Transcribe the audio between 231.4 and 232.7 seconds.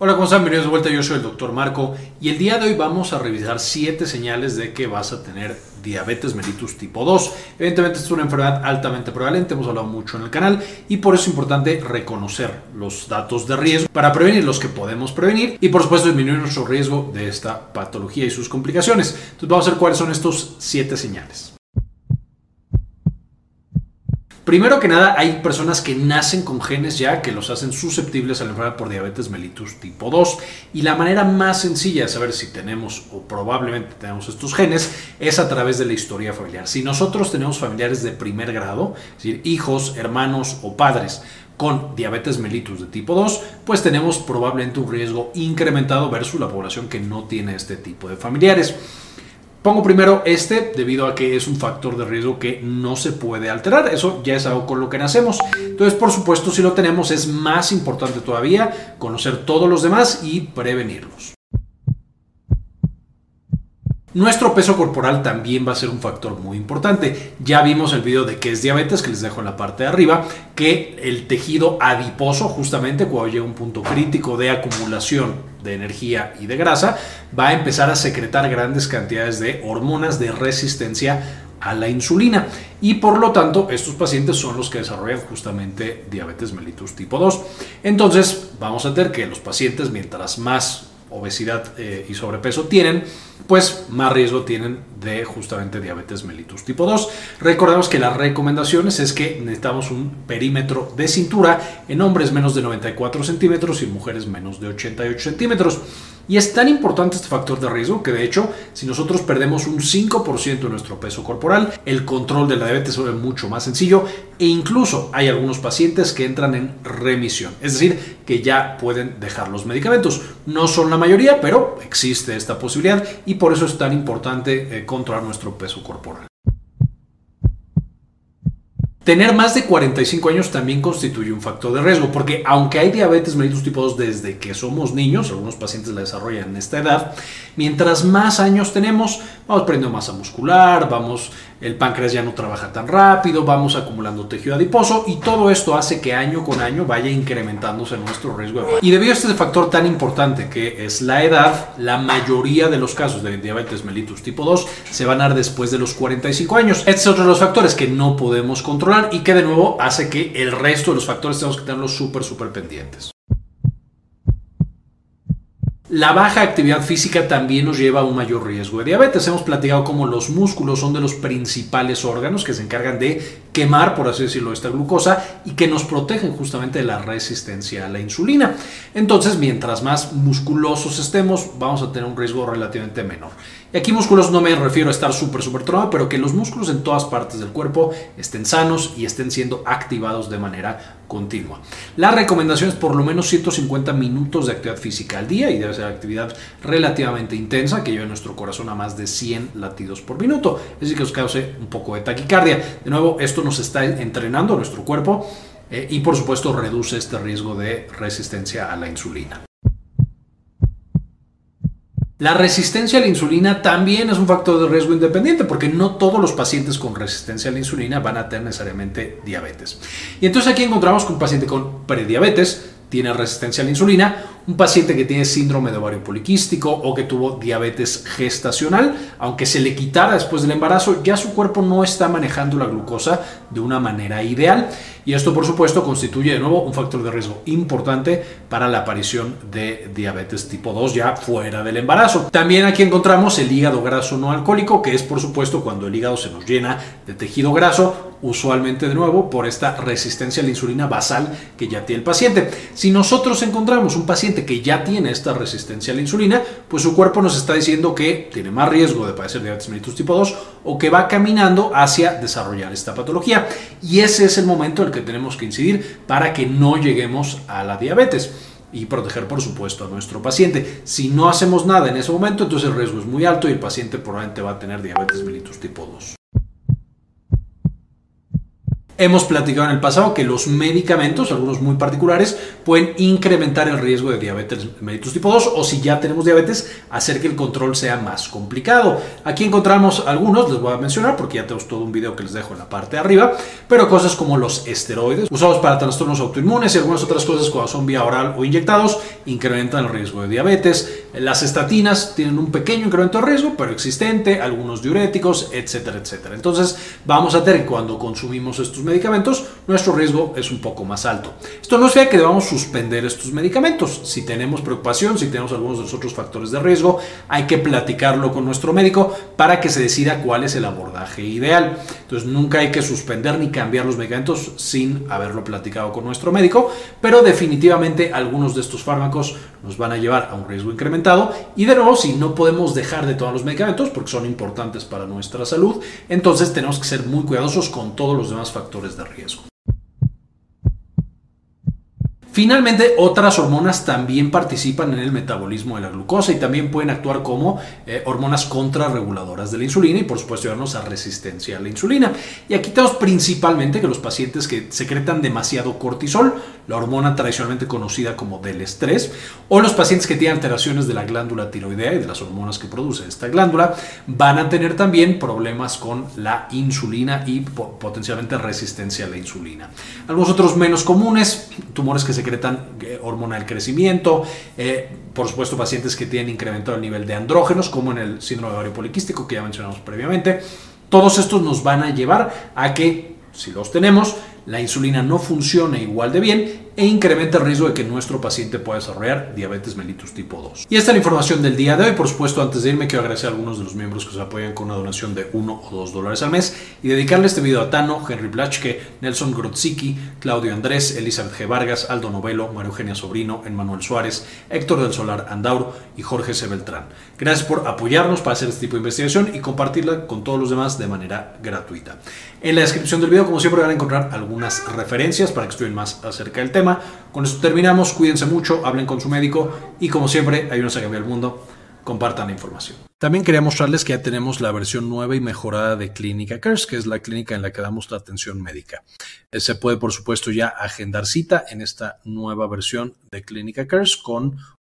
no está manejando la